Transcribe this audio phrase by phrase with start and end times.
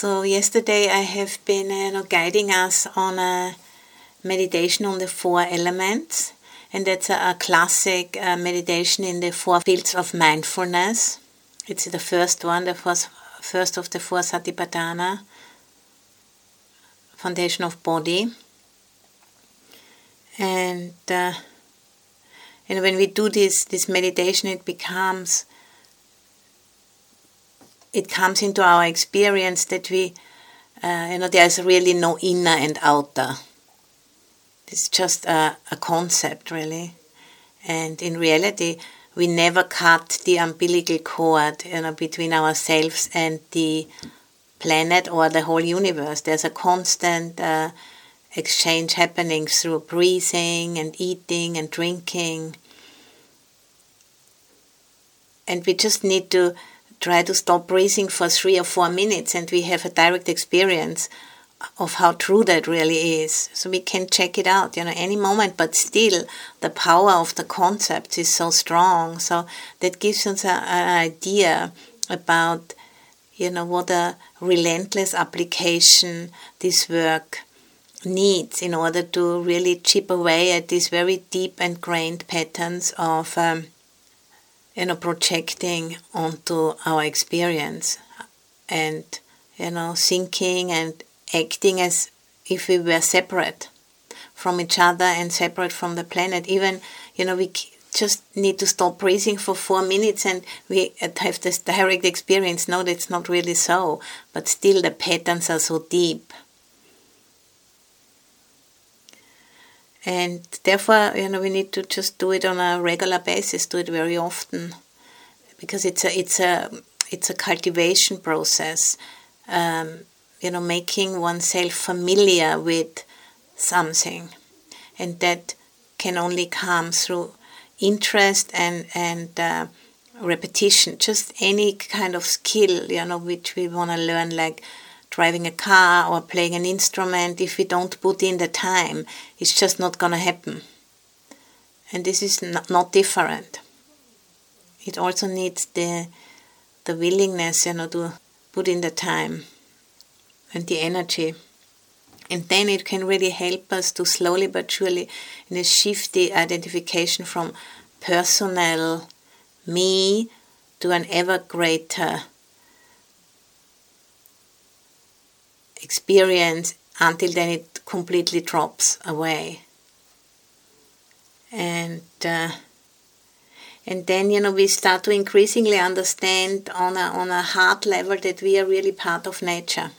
[0.00, 3.56] So yesterday I have been you know, guiding us on a
[4.22, 6.34] meditation on the four elements,
[6.72, 11.18] and that's a, a classic uh, meditation in the four fields of mindfulness.
[11.66, 13.08] It's the first one, the first,
[13.40, 15.22] first of the four Satipatthana,
[17.16, 18.30] foundation of body.
[20.38, 21.32] And uh,
[22.68, 25.44] and when we do this this meditation, it becomes
[27.92, 30.14] it comes into our experience that we,
[30.82, 33.34] uh, you know, there's really no inner and outer.
[34.68, 36.94] It's just a, a concept, really.
[37.66, 38.78] And in reality,
[39.14, 43.88] we never cut the umbilical cord, you know, between ourselves and the
[44.58, 46.20] planet or the whole universe.
[46.20, 47.70] There's a constant uh,
[48.36, 52.56] exchange happening through breathing and eating and drinking.
[55.46, 56.54] And we just need to
[57.00, 61.08] try to stop breathing for three or four minutes and we have a direct experience
[61.78, 63.48] of how true that really is.
[63.52, 66.24] So we can check it out, you know, any moment, but still
[66.60, 69.18] the power of the concept is so strong.
[69.18, 69.46] So
[69.80, 71.72] that gives us an idea
[72.08, 72.74] about,
[73.34, 77.40] you know, what a relentless application this work
[78.04, 83.36] needs in order to really chip away at these very deep and grained patterns of
[83.36, 83.64] um,
[84.78, 87.98] you know projecting onto our experience
[88.68, 89.04] and
[89.56, 91.02] you know thinking and
[91.34, 92.10] acting as
[92.46, 93.68] if we were separate
[94.34, 96.46] from each other and separate from the planet.
[96.46, 96.80] Even
[97.16, 97.50] you know we
[97.92, 102.68] just need to stop breathing for four minutes and we have this direct experience.
[102.68, 104.00] No that's not really so
[104.32, 106.27] but still the patterns are so deep
[110.04, 113.78] and therefore you know we need to just do it on a regular basis do
[113.78, 114.74] it very often
[115.58, 116.70] because it's a it's a
[117.10, 118.96] it's a cultivation process.
[119.48, 120.00] Um,
[120.40, 123.04] you know making oneself familiar with
[123.56, 124.28] something
[124.98, 125.54] and that
[125.98, 127.32] can only come through
[127.80, 129.66] interest and and uh,
[130.20, 130.96] repetition.
[130.98, 134.62] Just any kind of skill you know which we want to learn like
[135.18, 139.04] driving a car or playing an instrument, if we don't put in the time,
[139.40, 140.60] it's just not going to happen.
[141.92, 142.40] And this is
[142.70, 143.58] not different.
[144.86, 146.06] It also needs the
[146.84, 148.12] the willingness, you know, to
[148.52, 149.34] put in the time
[150.54, 151.34] and the energy.
[152.30, 155.08] And then it can really help us to slowly but surely
[155.48, 157.54] you know, shift the identification from
[158.00, 159.08] personal
[159.66, 160.28] me
[160.78, 162.22] to an ever greater
[165.82, 169.60] experience until then it completely drops away.
[171.50, 172.50] And uh,
[173.86, 178.16] and then you know we start to increasingly understand on a on a heart level
[178.18, 179.90] that we are really part of nature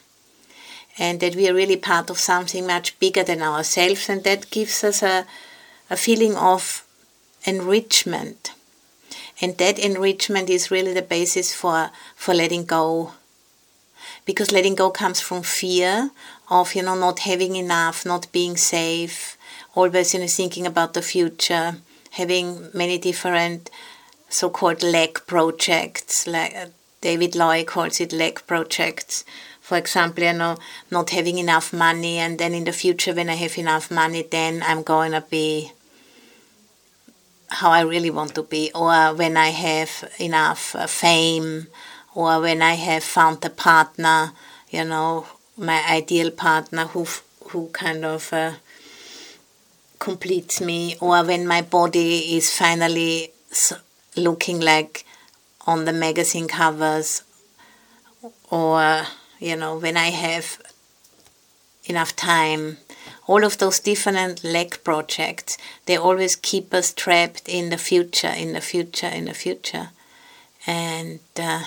[0.99, 4.83] and that we are really part of something much bigger than ourselves and that gives
[4.83, 5.25] us a,
[5.89, 6.85] a feeling of
[7.45, 8.51] enrichment
[9.41, 13.13] and that enrichment is really the basis for for letting go
[14.29, 16.11] because letting go comes from fear
[16.51, 19.35] of you know not having enough not being safe
[19.73, 21.77] always you know thinking about the future
[22.11, 23.71] having many different
[24.29, 26.67] so-called lack projects like uh,
[27.01, 29.25] david loy calls it lack projects.
[29.61, 30.57] For example you know
[30.91, 34.61] not having enough money and then in the future when i have enough money then
[34.63, 35.71] i'm going to be
[37.59, 41.65] how i really want to be or when i have enough uh, fame
[42.15, 44.33] or when I have found a partner,
[44.69, 45.27] you know,
[45.57, 47.05] my ideal partner who
[47.49, 48.53] who kind of uh,
[49.99, 53.31] completes me, or when my body is finally
[54.15, 55.05] looking like
[55.65, 57.23] on the magazine covers,
[58.49, 59.03] or
[59.39, 60.59] you know, when I have
[61.85, 62.77] enough time.
[63.27, 65.55] All of those different lack projects,
[65.85, 69.89] they always keep us trapped in the future, in the future, in the future.
[70.65, 71.65] And uh,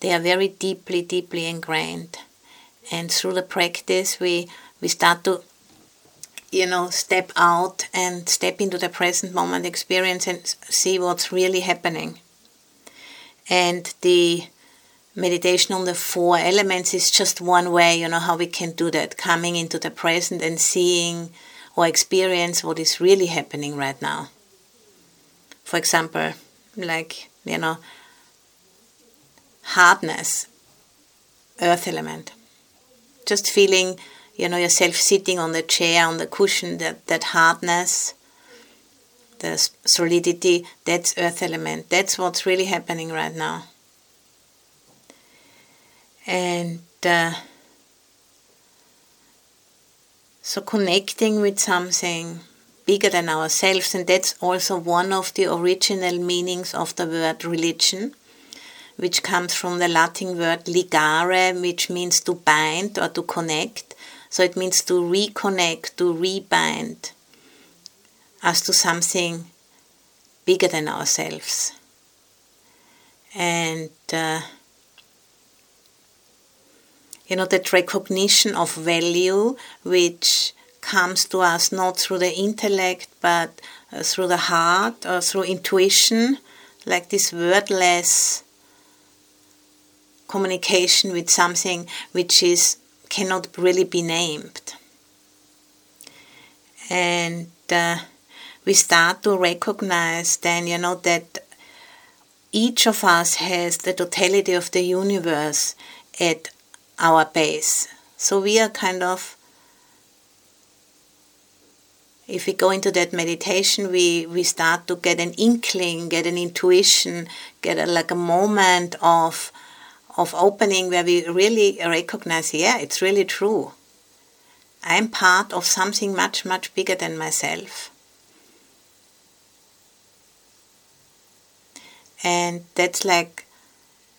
[0.00, 2.18] they are very deeply, deeply ingrained.
[2.90, 4.48] And through the practice, we,
[4.80, 5.42] we start to,
[6.50, 11.60] you know, step out and step into the present moment experience and see what's really
[11.60, 12.20] happening.
[13.48, 14.44] And the
[15.16, 18.90] meditation on the four elements is just one way, you know, how we can do
[18.90, 21.30] that, coming into the present and seeing
[21.76, 24.28] or experience what is really happening right now.
[25.64, 26.32] For example,
[26.76, 27.78] like, you know,
[29.64, 30.46] hardness,
[31.60, 32.32] earth element.
[33.26, 33.98] Just feeling,
[34.36, 38.14] you know, yourself sitting on the chair, on the cushion, that, that hardness,
[39.38, 41.90] the solidity, that's earth element.
[41.90, 43.64] That's what's really happening right now.
[46.26, 47.34] And uh,
[50.46, 52.40] So connecting with something
[52.84, 58.14] bigger than ourselves, and that's also one of the original meanings of the word religion,
[58.96, 63.94] which comes from the Latin word ligare, which means to bind or to connect.
[64.30, 67.12] So it means to reconnect, to rebind
[68.42, 69.46] us to something
[70.44, 71.72] bigger than ourselves.
[73.34, 74.42] And uh,
[77.26, 83.60] you know, that recognition of value which comes to us not through the intellect but
[83.92, 86.38] uh, through the heart or through intuition,
[86.84, 88.43] like this wordless
[90.34, 91.80] communication with something
[92.16, 92.62] which is
[93.08, 94.74] cannot really be named.
[96.90, 97.98] And uh,
[98.64, 101.26] we start to recognize then, you know, that
[102.50, 105.76] each of us has the totality of the universe
[106.18, 106.50] at
[106.98, 107.88] our base.
[108.16, 109.36] So we are kind of,
[112.26, 116.38] if we go into that meditation, we, we start to get an inkling, get an
[116.38, 117.28] intuition,
[117.62, 119.52] get a, like a moment of,
[120.16, 123.72] of opening where we really recognize, yeah, it's really true.
[124.82, 127.90] I'm part of something much, much bigger than myself.
[132.22, 133.46] And that's like,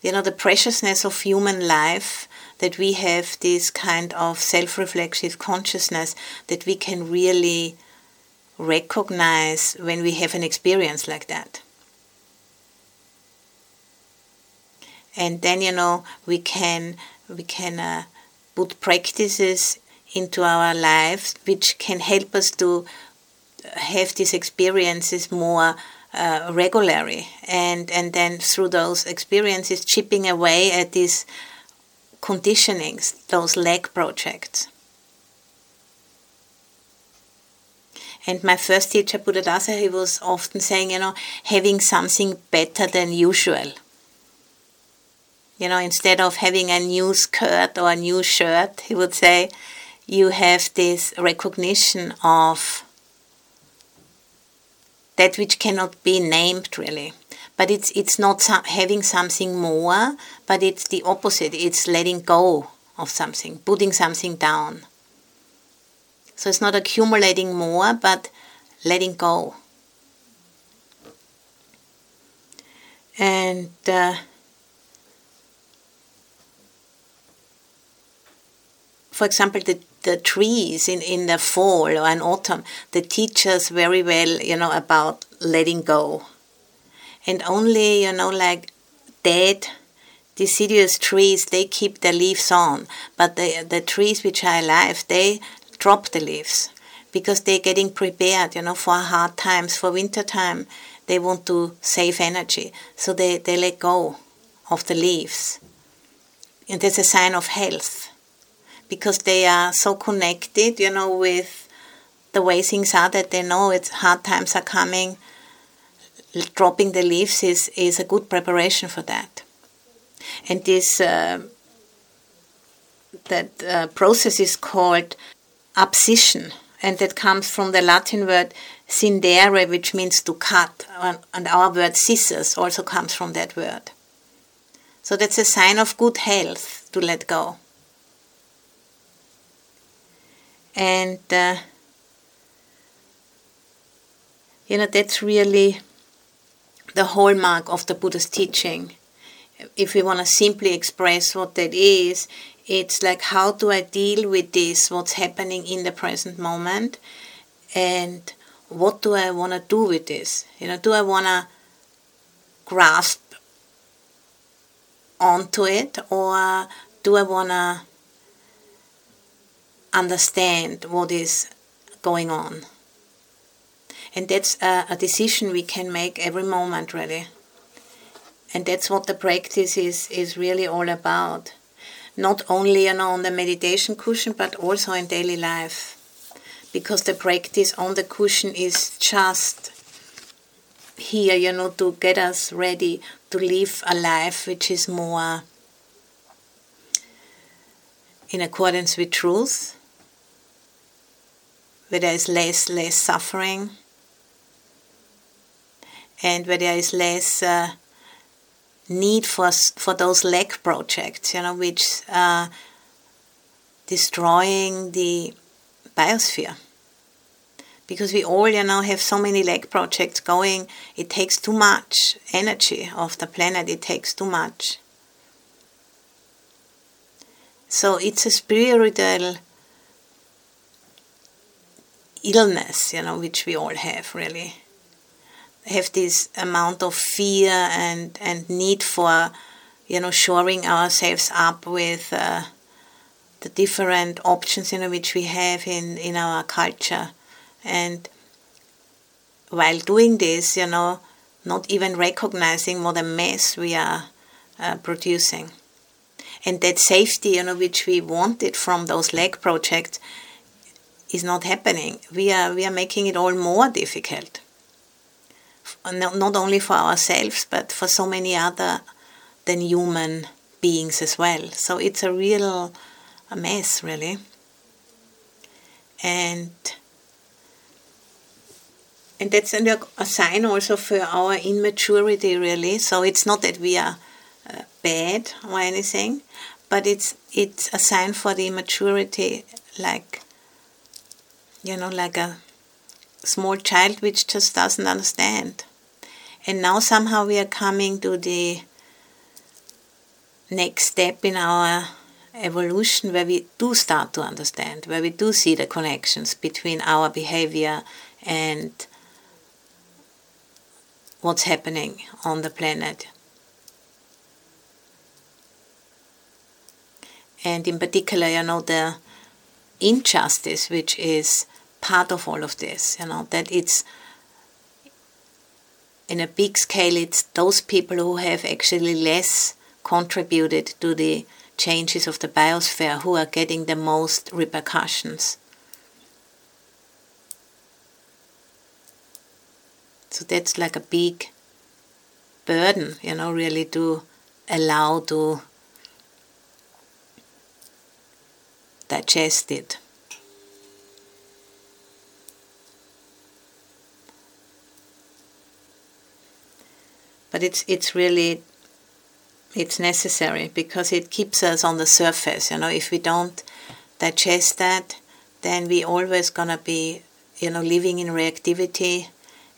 [0.02, 2.28] you know, the preciousness of human life
[2.58, 6.14] that we have this kind of self reflexive consciousness
[6.46, 7.76] that we can really
[8.58, 11.62] recognize when we have an experience like that.
[15.16, 16.96] And then, you know, we can,
[17.28, 18.04] we can uh,
[18.54, 19.78] put practices
[20.14, 22.86] into our lives which can help us to
[23.74, 25.74] have these experiences more
[26.14, 31.26] uh, regularly and and then through those experiences chipping away at these
[32.20, 34.68] conditionings, those lack projects.
[38.26, 41.14] And my first teacher, Buddhadasa, he was often saying, you know,
[41.44, 43.72] having something better than usual.
[45.58, 49.50] You know, instead of having a new skirt or a new shirt, he would say,
[50.06, 52.84] you have this recognition of
[55.16, 57.12] that which cannot be named really
[57.56, 60.16] but it's it's not some, having something more,
[60.46, 61.54] but it's the opposite.
[61.54, 62.68] It's letting go
[62.98, 64.82] of something, putting something down.
[66.36, 68.30] So it's not accumulating more, but
[68.84, 69.56] letting go.
[73.18, 74.16] And uh,
[79.16, 83.70] for example, the, the trees in, in the fall or in autumn, they teach us
[83.70, 86.26] very well, you know, about letting go.
[87.26, 88.70] And only you know like
[89.22, 89.68] dead
[90.34, 92.86] deciduous trees they keep the leaves on.
[93.16, 95.40] But the the trees which are alive they
[95.78, 96.68] drop the leaves
[97.10, 100.66] because they're getting prepared you know for hard times for winter time
[101.06, 102.70] they want to save energy.
[102.96, 104.16] So they, they let go
[104.70, 105.58] of the leaves.
[106.68, 108.05] And that's a sign of health
[108.88, 111.68] because they are so connected you know with
[112.32, 115.16] the way things are that they know it's hard times are coming
[116.54, 119.42] dropping the leaves is, is a good preparation for that.
[120.48, 121.42] And this uh,
[123.28, 125.16] that uh, process is called
[125.76, 126.52] abscission,
[126.82, 128.54] and that comes from the Latin word
[128.88, 130.86] scindere, which means to cut,
[131.32, 133.90] and our word scissors also comes from that word.
[135.02, 137.56] So that's a sign of good health to let go.
[140.76, 141.56] And uh,
[144.68, 145.80] you know that's really
[146.94, 148.92] the hallmark of the Buddha's teaching.
[149.74, 152.28] If we want to simply express what that is,
[152.66, 156.98] it's like how do I deal with this, what's happening in the present moment,
[157.74, 158.32] and
[158.68, 160.44] what do I want to do with this?
[160.58, 161.46] You know, do I want to
[162.66, 163.22] grasp
[165.18, 166.68] onto it, or
[167.02, 167.80] do I want to
[169.92, 171.48] understand what is
[172.02, 172.62] going on?
[174.14, 177.26] And that's a, a decision we can make every moment, really.
[178.54, 181.52] And that's what the practice is, is really all about.
[182.16, 185.92] Not only you know, on the meditation cushion, but also in daily life.
[186.72, 189.72] Because the practice on the cushion is just
[190.96, 193.00] here, you know, to get us ready
[193.30, 195.42] to live a life which is more
[198.30, 199.75] in accordance with truth,
[201.88, 203.70] where there is less less suffering,
[206.22, 207.68] and where there is less uh,
[208.88, 212.50] need for for those lack projects, you know, which are
[213.86, 215.34] destroying the
[215.96, 216.56] biosphere.
[217.86, 220.66] Because we all, you know, have so many lack projects going,
[220.96, 224.80] it takes too much energy of the planet, it takes too much.
[227.68, 229.36] So it's a spiritual
[232.34, 234.54] illness, you know, which we all have really.
[235.66, 239.30] Have this amount of fear and, and need for,
[239.86, 242.42] you know, shoring ourselves up with uh,
[243.40, 247.10] the different options, you know, which we have in, in our culture.
[247.64, 248.08] And
[249.50, 251.00] while doing this, you know,
[251.44, 254.04] not even recognizing what a mess we are
[254.58, 255.50] uh, producing.
[256.44, 259.98] And that safety, you know, which we wanted from those lack projects
[261.10, 262.00] is not happening.
[262.14, 264.40] We are, we are making it all more difficult.
[265.92, 268.80] Not only for ourselves, but for so many other
[269.44, 270.26] than human
[270.60, 271.48] beings as well.
[271.50, 272.72] So it's a real
[273.30, 274.18] a mess, really.
[276.02, 276.50] And
[279.18, 282.78] and that's a, sign also for our immaturity, really.
[282.78, 283.96] So it's not that we are
[284.48, 286.22] uh, bad or anything,
[286.68, 289.44] but it's it's a sign for the immaturity,
[289.78, 290.20] like
[291.66, 292.36] you know, like a
[293.24, 295.64] small child which just doesn't understand.
[296.46, 298.60] And now somehow we are coming to the
[300.50, 301.88] next step in our
[302.34, 307.08] evolution where we do start to understand, where we do see the connections between our
[307.08, 307.82] behavior
[308.22, 308.86] and
[311.20, 313.08] what's happening on the planet.
[317.42, 318.96] And in particular, you know, the
[319.80, 321.46] injustice which is
[321.86, 323.84] part of all of this, you know, that it's
[326.08, 331.24] in a big scale, it's those people who have actually less contributed to the
[331.56, 335.38] changes of the biosphere who are getting the most repercussions.
[340.10, 341.30] So that's like a big
[342.46, 344.02] burden, you know, really to
[344.48, 345.42] allow to
[348.88, 349.78] digest it.
[357.36, 358.42] But it's it's really
[359.54, 362.50] it's necessary because it keeps us on the surface.
[362.50, 363.42] You know, if we don't
[363.98, 364.96] digest that,
[365.42, 367.02] then we always gonna be,
[367.36, 369.08] you know, living in reactivity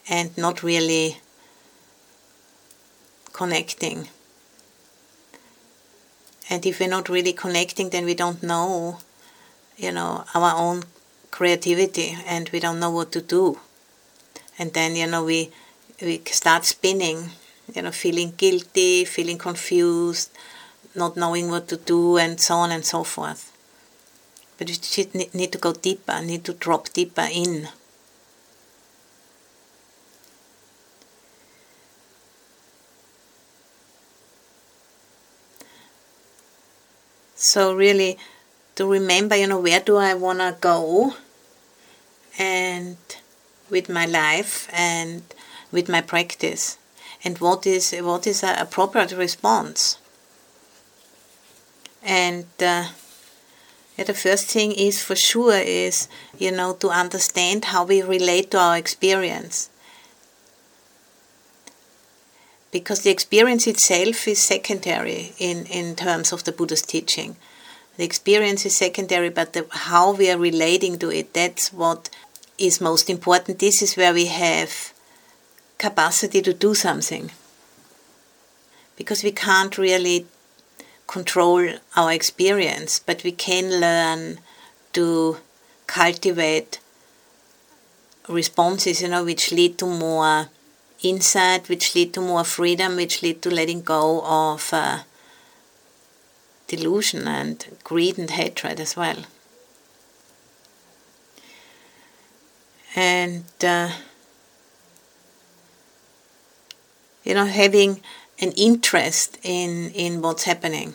[0.09, 1.19] and not really
[3.33, 4.09] connecting.
[6.51, 8.99] And if we're not really connecting, then we don't know,
[9.77, 10.83] you know, our own
[11.31, 13.61] creativity and we don't know what to do.
[14.59, 15.53] And then, you know, we
[16.03, 17.31] we start spinning
[17.75, 20.31] you know, feeling guilty, feeling confused,
[20.95, 23.53] not knowing what to do, and so on and so forth.
[24.57, 27.69] But we need to go deeper, need to drop deeper in.
[37.37, 38.19] So really,
[38.75, 41.15] to remember, you know, where do I want to go,
[42.39, 42.97] and
[43.71, 45.23] with my life and
[45.71, 46.79] with my practice
[47.25, 49.99] and what is what is a appropriate response.
[52.03, 52.89] And uh,
[53.97, 56.09] yeah, the first thing is for sure is
[56.39, 59.71] you know to understand how we relate to our experience.
[62.71, 67.37] Because the experience itself is secondary in, in terms of the Buddha's teaching.
[67.97, 72.11] The experience is secondary, but the, how we are relating to it, that's what
[72.59, 73.59] is most important.
[73.59, 74.93] This is where we have
[75.79, 77.31] capacity to do something
[78.97, 80.27] because we can't really
[81.07, 81.67] control
[81.97, 84.39] our experience, but we can learn
[84.93, 85.39] to
[85.87, 86.81] cultivate
[88.29, 90.49] responses, you know, which lead to more
[91.03, 94.99] insight, which lead to more freedom, which lead to letting go of uh,
[96.67, 99.25] delusion and greed and hatred as well.
[102.97, 103.93] And uh,
[107.29, 108.01] you know, having
[108.41, 110.95] an interest in, in what's happening.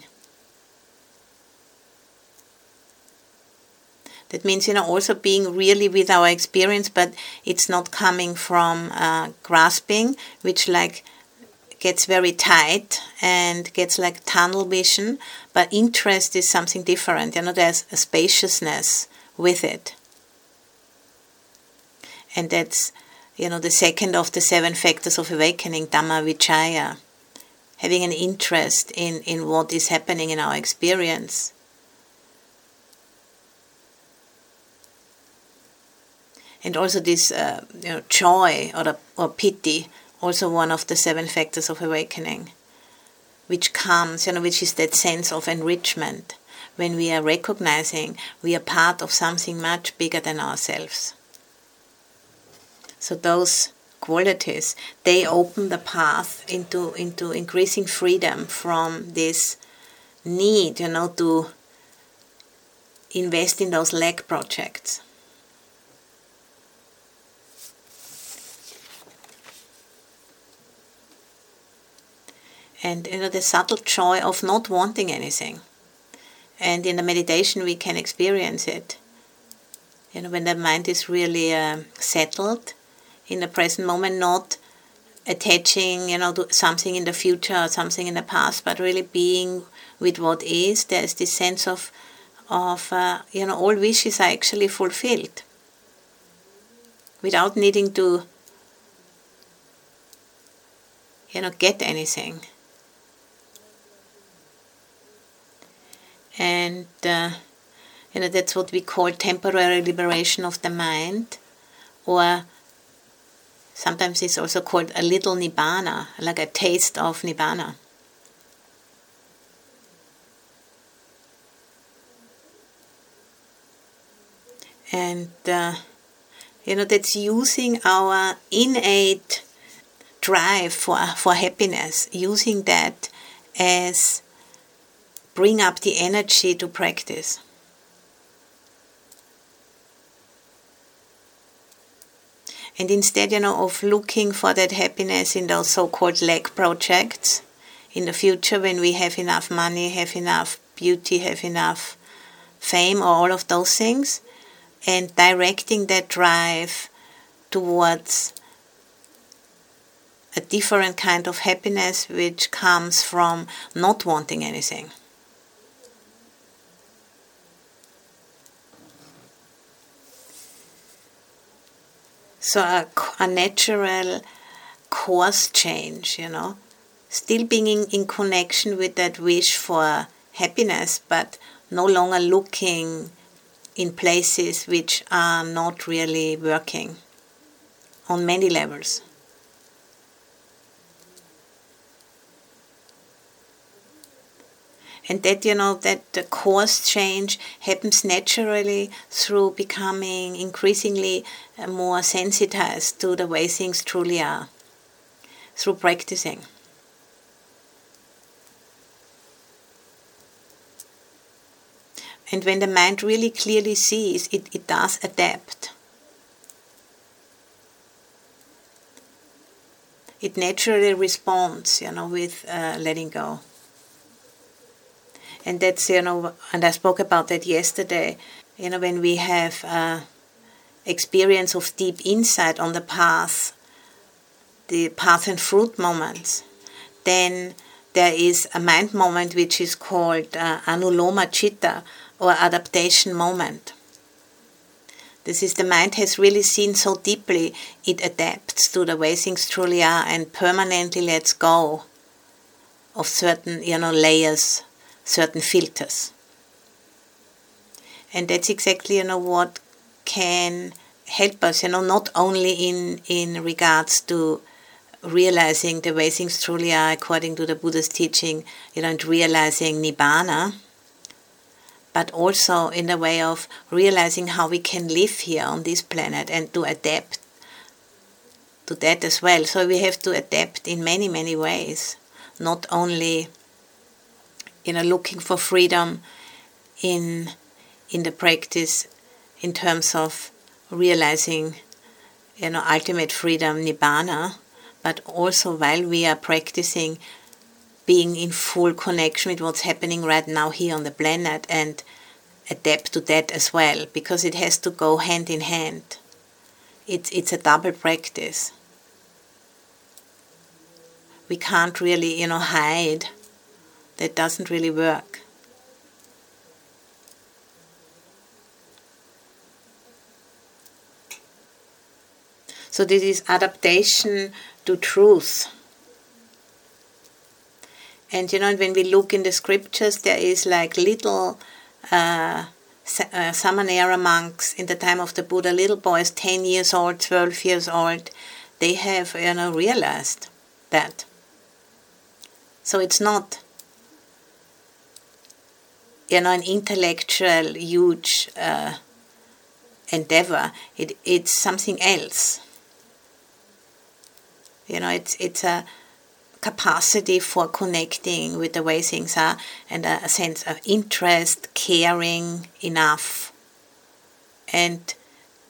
[4.29, 7.13] That means, you know, also being really with our experience, but
[7.45, 11.05] it's not coming from uh, grasping, which like
[11.79, 15.19] gets very tight and gets like tunnel vision.
[15.53, 17.35] But interest is something different.
[17.35, 19.95] You know, there's a spaciousness with it.
[22.35, 22.91] And that's
[23.35, 26.97] you know, the second of the seven factors of awakening, Dhamma Vichaya,
[27.77, 31.53] having an interest in, in what is happening in our experience.
[36.63, 39.89] And also this uh, you know, joy or, or piti,
[40.21, 42.51] also one of the seven factors of awakening,
[43.47, 46.35] which comes, you know, which is that sense of enrichment
[46.75, 51.13] when we are recognizing we are part of something much bigger than ourselves.
[53.03, 59.57] So those qualities they open the path into into increasing freedom from this
[60.23, 61.47] need, you know, to
[63.11, 65.01] invest in those lack projects.
[72.81, 75.59] And you know the subtle joy of not wanting anything.
[76.57, 78.97] And in the meditation we can experience it.
[80.13, 82.73] You know, when the mind is really uh, settled
[83.27, 84.57] in the present moment, not
[85.25, 89.01] attaching, you know, to something in the future or something in the past, but really
[89.01, 89.63] being
[89.99, 90.83] with what is.
[90.85, 91.91] There's this sense of,
[92.49, 95.43] of uh, you know, all wishes are actually fulfilled
[97.21, 98.23] without needing to,
[101.31, 102.41] you know, get anything.
[106.37, 107.29] And, uh,
[108.13, 111.37] you know, that's what we call temporary liberation of the mind,
[112.05, 112.45] or
[113.73, 117.75] sometimes it's also called a little nibbana, like a taste of nibbana.
[124.91, 125.73] And, uh,
[126.65, 129.43] you know, that's using our innate
[130.21, 133.09] drive for, for happiness, using that
[133.59, 134.21] as
[135.33, 137.39] bring up the energy to practice.
[142.79, 147.43] And instead, you know, of looking for that happiness in those so-called lack projects
[147.93, 151.95] in the future when we have enough money, have enough beauty, have enough
[152.59, 154.21] fame, or all of those things,
[154.87, 156.89] and directing that drive
[157.51, 158.33] towards
[160.35, 163.45] a different kind of happiness which comes from
[163.75, 164.89] not wanting anything.
[172.45, 172.87] So a,
[173.19, 174.19] a natural
[174.89, 176.57] course change, you know,
[177.07, 181.37] still being in, in connection with that wish for happiness, but
[181.71, 183.11] no longer looking
[183.77, 186.97] in places which are not really working
[188.09, 189.01] on many levels.
[195.09, 201.25] And that you know that the course change happens naturally through becoming increasingly
[201.57, 204.49] uh, more sensitized to the way things truly are
[205.55, 206.41] through practicing.
[212.31, 215.71] And when the mind really clearly sees it, it does adapt.
[220.19, 223.41] It naturally responds you know with uh, letting go
[225.45, 228.17] and that's you know and i spoke about that yesterday
[228.57, 230.01] you know when we have uh,
[230.85, 233.53] experience of deep insight on the path
[234.67, 236.43] the path and fruit moments
[237.03, 237.53] then
[237.93, 241.83] there is a mind moment which is called uh, anuloma chitta
[242.19, 243.73] or adaptation moment.
[245.25, 247.53] This is the mind has really seen so deeply
[247.85, 251.83] it adapts to the way things truly are and permanently lets go
[252.95, 254.63] of certain you know layers
[255.03, 256.13] certain filters.
[258.13, 259.59] And that's exactly you know what
[260.05, 260.73] can
[261.07, 264.41] help us, you know, not only in in regards to
[265.03, 269.81] realizing the way things truly are according to the Buddha's teaching, you know, and realizing
[269.81, 270.53] nibbana,
[271.91, 276.29] but also in the way of realizing how we can live here on this planet
[276.29, 277.19] and to adapt
[278.65, 279.43] to that as well.
[279.43, 281.97] So we have to adapt in many, many ways,
[282.39, 283.27] not only
[284.63, 286.01] you know looking for freedom
[286.81, 287.29] in
[287.89, 288.87] in the practice
[289.41, 290.31] in terms of
[290.69, 291.55] realizing
[292.37, 294.35] you know ultimate freedom nibbana
[294.81, 296.97] but also while we are practicing
[297.85, 301.83] being in full connection with what's happening right now here on the planet and
[302.49, 305.97] adapt to that as well because it has to go hand in hand.
[306.87, 308.51] It's it's a double practice.
[311.29, 313.09] We can't really you know hide
[314.03, 315.21] that doesn't really work.
[322.69, 324.33] So this is adaptation
[324.65, 325.47] to truth.
[328.11, 331.39] And you know, when we look in the scriptures, there is like little
[331.89, 336.99] uh, uh, Samanera monks in the time of the Buddha, little boys, 10 years old,
[336.99, 338.11] 12 years old,
[338.59, 340.27] they have you know realized
[340.71, 341.05] that.
[342.63, 343.42] So it's not
[346.09, 348.75] you know an intellectual huge uh,
[349.89, 350.51] endeavor.
[350.77, 352.39] It it's something else.
[354.67, 355.65] You know, it's it's a
[356.41, 359.37] capacity for connecting with the way things are
[359.69, 363.31] and a, a sense of interest, caring enough,
[364.51, 364.93] and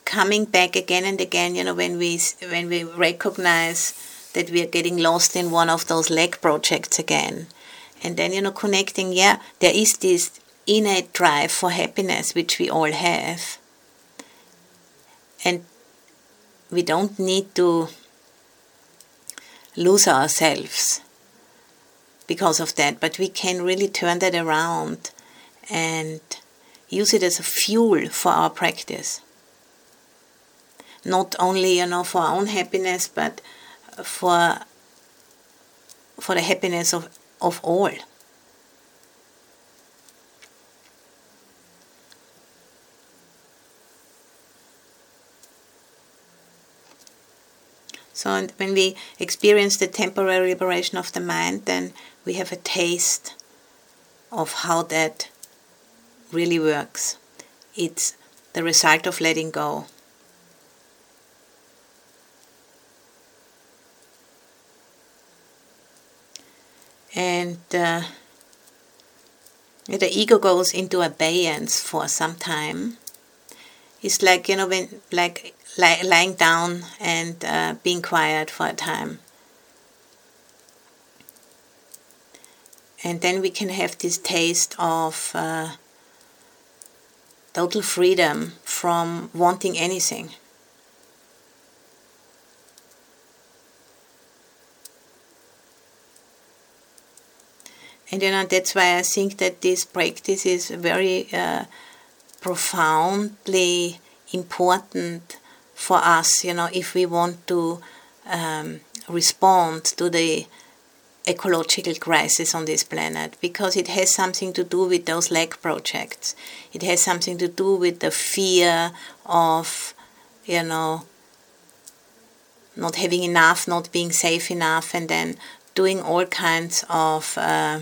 [0.06, 1.56] coming back again and again.
[1.56, 3.94] You know, when we when we recognize
[4.34, 7.48] that we are getting lost in one of those lack projects again,
[8.04, 9.14] and then you know connecting.
[9.14, 13.58] Yeah, there is this innate drive for happiness which we all have,
[15.44, 15.66] and
[16.72, 17.90] we don't need to
[19.76, 21.02] lose ourselves
[22.28, 25.12] because of that, but we can really turn that around
[25.70, 26.22] and
[26.90, 29.22] use it as a fuel for our practice.
[31.06, 33.42] Not only, you know, for our own happiness, but
[34.04, 34.60] for
[36.20, 37.10] for the happiness of,
[37.42, 37.92] of all.
[48.24, 51.92] So when we experience the temporary liberation of the mind, then
[52.24, 53.36] we have a taste
[54.32, 55.28] of how that
[56.32, 57.18] really works.
[57.76, 58.16] It's
[58.54, 59.88] the result of letting go.
[67.14, 68.04] And uh,
[69.88, 72.96] the ego goes into abeyance for some time.
[74.02, 79.20] It's like, you know, when, like lying down and uh, being quiet for a time.
[83.04, 85.72] And then we can have this taste of uh,
[87.54, 90.30] total freedom from wanting anything.
[98.12, 101.66] And you know that's why I think that this practice is very uh,
[102.42, 104.00] profoundly
[104.32, 105.38] important
[105.84, 107.82] for us, you know, if we want to
[108.26, 110.48] um, respond to the
[111.28, 116.36] ecological crisis on this planet because it has something to do with those lack projects.
[116.72, 118.92] It has something to do with the fear
[119.26, 119.94] of,
[120.46, 121.04] you know,
[122.76, 125.36] not having enough, not being safe enough, and then
[125.76, 127.80] doing all kinds of uh,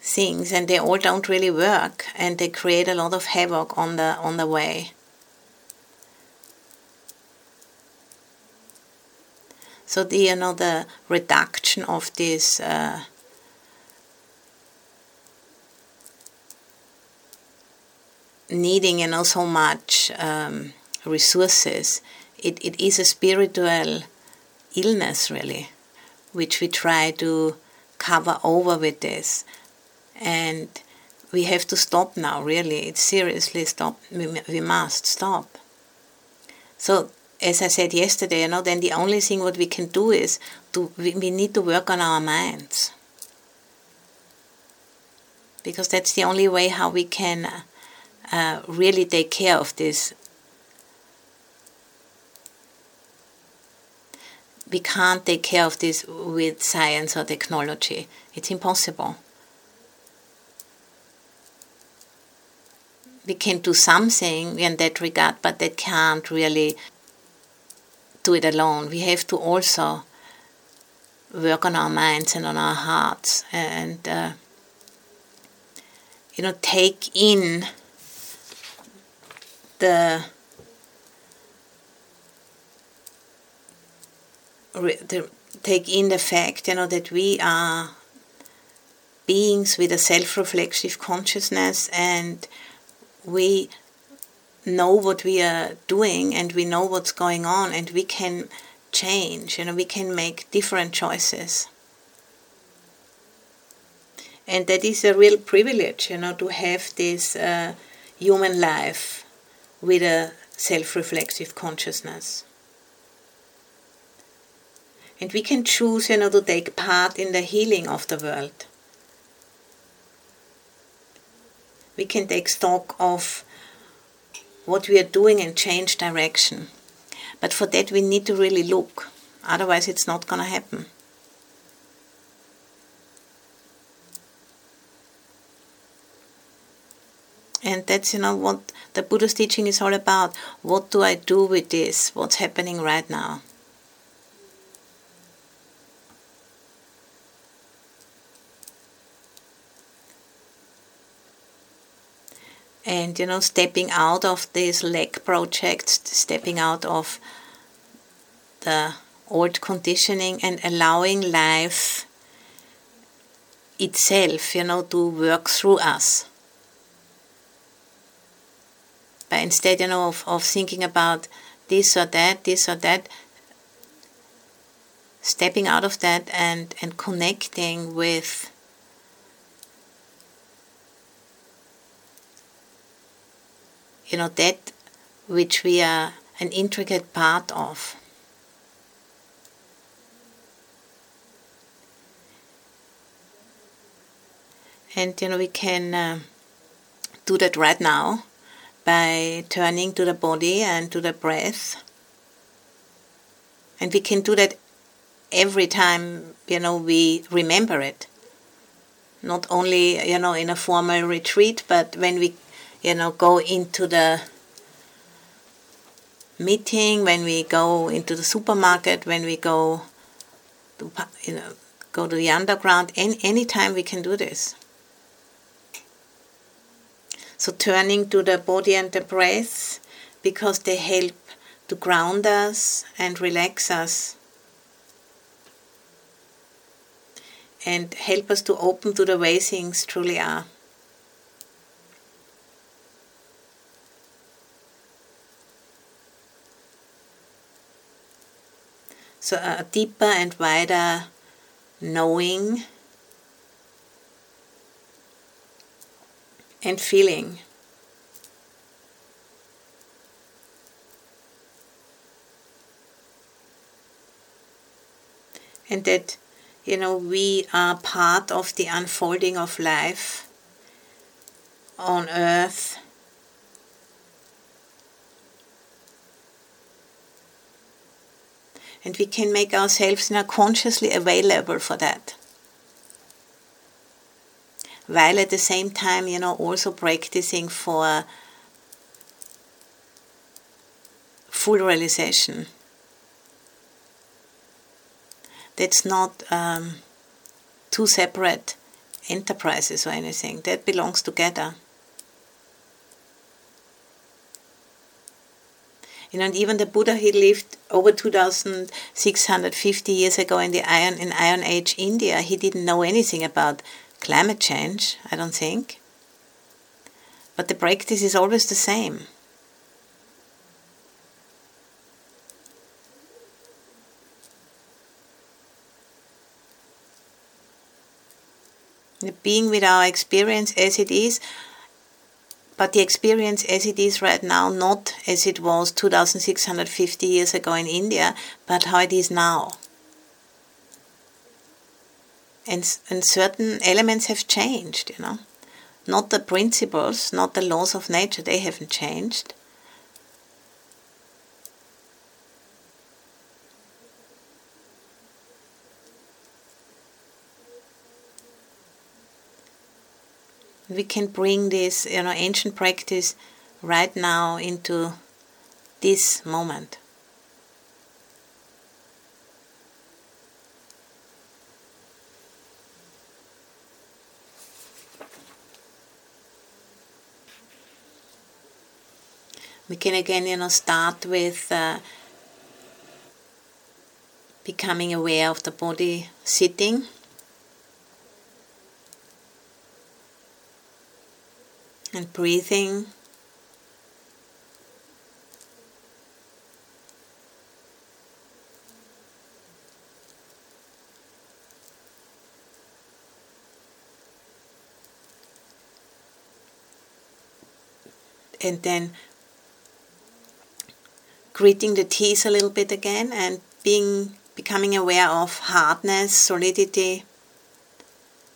[0.00, 3.96] things, and they all don't really work, and they create a lot of havoc on
[3.96, 4.93] the on the way.
[9.86, 13.04] So the you know the reduction of this uh,
[18.50, 20.72] needing you know so much um,
[21.04, 22.00] resources,
[22.38, 24.02] it, it is a spiritual
[24.74, 25.70] illness really,
[26.32, 27.56] which we try to
[27.98, 29.44] cover over with this,
[30.20, 30.68] and
[31.30, 32.42] we have to stop now.
[32.42, 34.00] Really, it's seriously stop.
[34.10, 35.58] We, we must stop.
[36.78, 37.10] So
[37.44, 40.40] as I said yesterday, you know, then the only thing what we can do is
[40.72, 42.92] to we, we need to work on our minds
[45.62, 47.64] because that's the only way how we can
[48.32, 50.14] uh, really take care of this.
[54.70, 58.08] We can't take care of this with science or technology.
[58.34, 59.16] It's impossible.
[63.26, 66.76] We can do something in that regard, but that can't really
[68.24, 68.90] do it alone.
[68.90, 70.02] We have to also
[71.32, 74.32] work on our minds and on our hearts and, uh,
[76.34, 77.66] you know, take in
[79.78, 80.24] the,
[84.72, 85.30] the
[85.62, 87.90] take in the fact, you know, that we are
[89.26, 92.46] beings with a self-reflexive consciousness and
[93.24, 93.68] we
[94.66, 98.48] know what we are doing and we know what's going on and we can
[98.92, 101.68] change, you know, we can make different choices.
[104.46, 107.74] And that is a real privilege, you know, to have this uh,
[108.18, 109.24] human life
[109.80, 112.44] with a self reflective consciousness.
[115.20, 118.66] And we can choose, you know, to take part in the healing of the world.
[121.96, 123.44] We can take stock of
[124.64, 126.68] what we are doing and change direction.
[127.40, 129.08] But for that, we need to really look,
[129.44, 130.86] otherwise, it's not going to happen.
[137.62, 140.36] And that's, you know, what the Buddha's teaching is all about.
[140.60, 142.14] What do I do with this?
[142.14, 143.40] What's happening right now?
[152.86, 157.18] And you know stepping out of these lack projects stepping out of
[158.60, 158.94] the
[159.28, 162.06] old conditioning and allowing life
[163.78, 166.26] itself you know to work through us.
[169.30, 171.28] But instead you know of, of thinking about
[171.68, 173.08] this or that this or that
[175.22, 178.50] stepping out of that and and connecting with
[184.08, 184.72] you know, that
[185.26, 187.96] which we are an intricate part of.
[194.96, 196.18] And you know, we can uh,
[197.26, 198.24] do that right now
[198.84, 201.82] by turning to the body and to the breath.
[203.80, 204.54] And we can do that
[205.32, 208.06] every time, you know, we remember it.
[209.20, 212.34] Not only, you know, in a formal retreat, but when we
[212.84, 214.20] you know, go into the
[216.38, 219.82] meeting, when we go into the supermarket, when we go
[220.78, 220.92] to,
[221.22, 221.52] you know,
[221.92, 224.54] go to the underground, any anytime we can do this.
[227.38, 229.80] So turning to the body and the breath
[230.22, 231.12] because they help
[231.68, 234.16] to ground us and relax us
[237.64, 240.44] and help us to open to the way things truly are.
[249.24, 251.04] So a deeper and wider
[251.80, 252.64] knowing
[256.62, 257.38] and feeling.
[265.70, 266.18] And that,
[266.66, 270.28] you know, we are part of the unfolding of life
[271.78, 272.76] on earth
[278.84, 282.14] and we can make ourselves now consciously available for that.
[284.86, 288.04] While at the same time you know also practicing for
[291.44, 292.46] full realization.
[295.56, 296.76] That's not um,
[297.70, 298.56] two separate
[299.08, 300.40] enterprises or anything.
[300.40, 301.54] That belongs together
[306.14, 310.94] You know, and even the Buddha, he lived over 2,650 years ago in the Iron
[310.94, 312.20] in Iron Age India.
[312.20, 313.62] He didn't know anything about
[314.00, 315.80] climate change, I don't think.
[317.34, 319.08] But the practice is always the same.
[329.22, 331.20] being with our experience as it is,
[332.56, 337.54] but the experience as it is right now, not as it was 2650 years ago
[337.54, 338.14] in India,
[338.46, 339.52] but how it is now.
[342.46, 345.18] And, and certain elements have changed, you know.
[345.86, 349.34] Not the principles, not the laws of nature, they haven't changed.
[360.74, 363.14] We can bring this you know ancient practice
[363.62, 364.92] right now into
[365.80, 366.78] this moment.
[379.68, 381.78] We can again you know start with uh,
[384.44, 386.84] becoming aware of the body sitting
[391.94, 392.86] and breathing.
[408.42, 408.92] And then
[411.32, 417.04] gritting the teeth a little bit again and being becoming aware of hardness, solidity,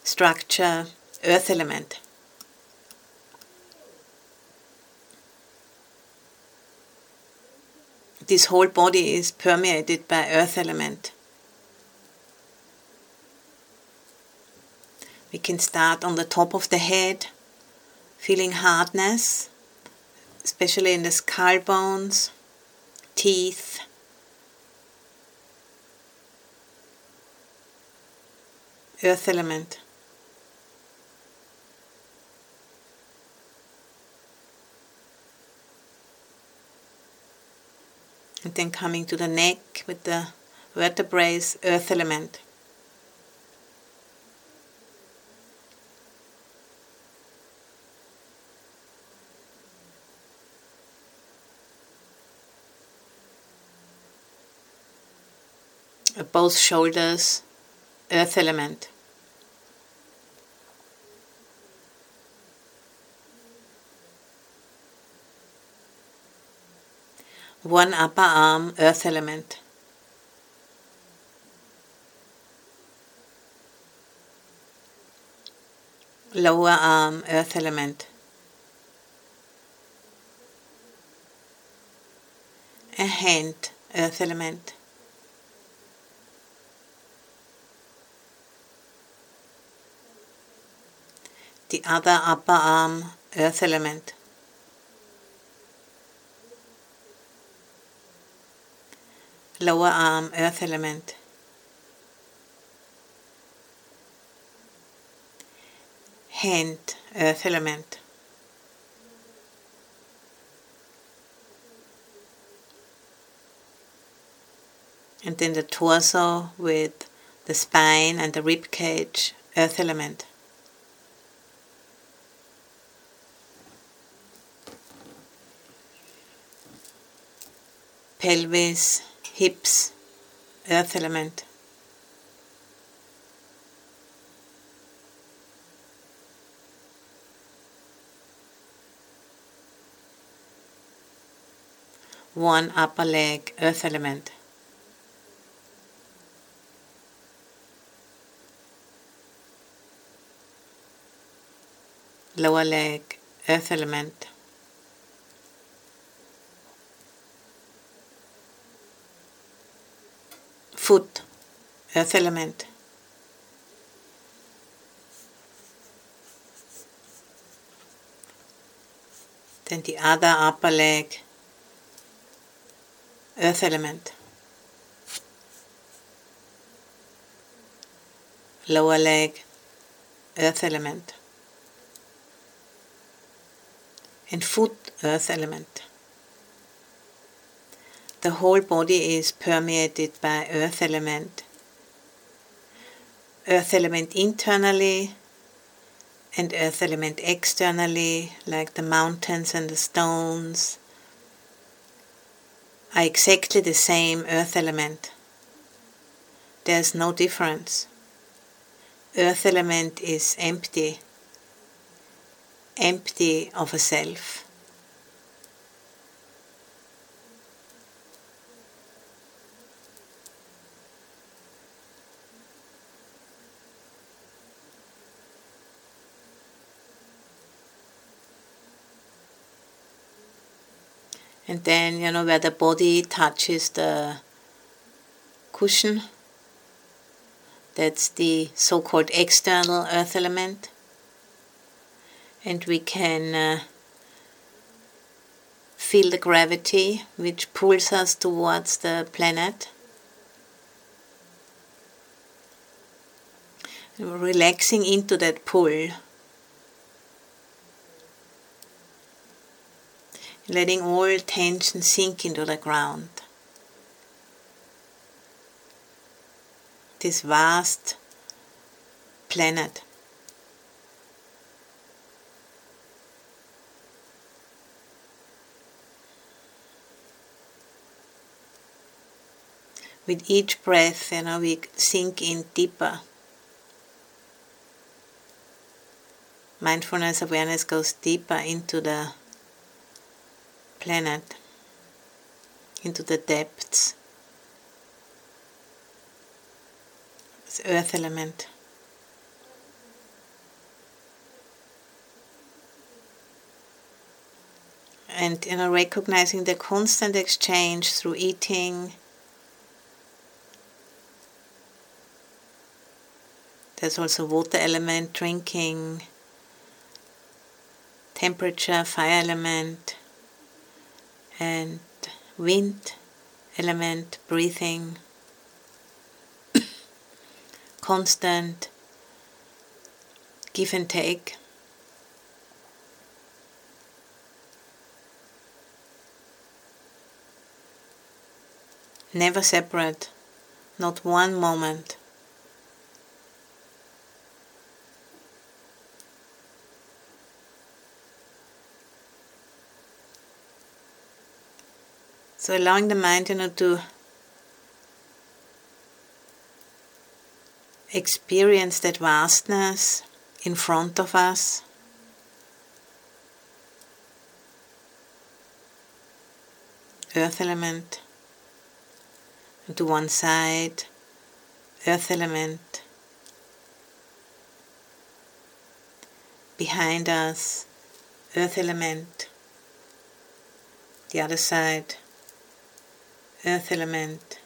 [0.05, 0.87] structure,
[1.25, 2.01] earth element.
[8.29, 11.13] This whole body is permeated by earth element.
[15.33, 17.27] We can start on the top of the head,
[18.19, 19.51] feeling hardness,
[20.45, 22.31] especially in the skull bones,
[23.15, 23.81] teeth.
[29.03, 29.81] Earth element.
[38.49, 40.29] And then coming to the neck with the
[40.75, 42.41] vertebrae, earth element.
[56.33, 57.43] both shoulders,
[58.11, 58.89] earth element.
[67.69, 69.61] One upper arm, earth element.
[76.33, 78.07] Lower arm, earth element.
[82.99, 84.73] A hand, earth element.
[91.69, 93.05] the other upper arm
[93.37, 94.15] earth element.
[99.61, 101.17] Lower um, arm earth element.
[106.31, 107.99] Hand earth element.
[115.25, 117.11] And then the torso with
[117.47, 120.25] the spine and the rib cage earth element.
[128.19, 129.03] pelvis,
[129.39, 129.93] hips,
[130.69, 131.45] earth element.
[142.35, 144.33] One upper leg, earth element.
[152.37, 154.28] Lower leg, earth element.
[160.89, 161.21] Foot,
[161.95, 162.65] earth element.
[169.67, 171.21] Then the other upper leg,
[173.39, 174.15] earth element.
[178.67, 179.45] Lower leg,
[180.39, 181.13] earth element.
[184.31, 185.83] And foot, earth element.
[188.21, 191.45] The whole body is permeated by earth element.
[193.47, 195.15] Earth element internally
[196.37, 200.79] and earth element externally, like the mountains and the stones,
[202.95, 205.13] are exactly the same earth element.
[206.65, 207.87] There's no difference.
[209.17, 210.99] Earth element is empty,
[212.77, 214.48] empty of a self.
[231.49, 234.19] And then you know where the body touches the
[235.53, 236.03] cushion
[237.79, 240.69] that's the so-called external earth element.
[242.45, 243.61] And we can uh,
[245.77, 249.69] feel the gravity which pulls us towards the planet.
[253.97, 255.91] And relaxing into that pull
[260.49, 263.09] letting all tension sink into the ground.
[267.01, 267.97] This vast
[269.29, 269.83] planet.
[280.07, 283.01] With each breath, you know, we sink in deeper.
[286.61, 289.13] Mindfulness awareness goes deeper into the
[290.81, 291.35] planet
[292.83, 293.95] into the depths.
[297.47, 298.47] It's earth element.
[305.09, 308.93] And you know, recognizing the constant exchange through eating.
[313.77, 316.03] There's also water element, drinking,
[318.15, 319.97] temperature, fire element,
[321.41, 321.81] and
[322.37, 322.93] wind
[323.57, 324.97] element, breathing,
[327.81, 328.69] constant
[330.53, 331.37] give and take.
[339.15, 340.11] Never separate,
[340.79, 341.97] not one moment.
[352.49, 353.81] So allowing the mind you know, to
[357.93, 360.03] experience that vastness
[360.45, 361.63] in front of us.
[367.15, 368.01] Earth element
[369.67, 370.85] and to one side,
[371.87, 372.83] earth element
[376.57, 377.67] behind us,
[378.35, 379.29] earth element,
[381.11, 381.97] the other side,
[383.47, 384.41] earth element,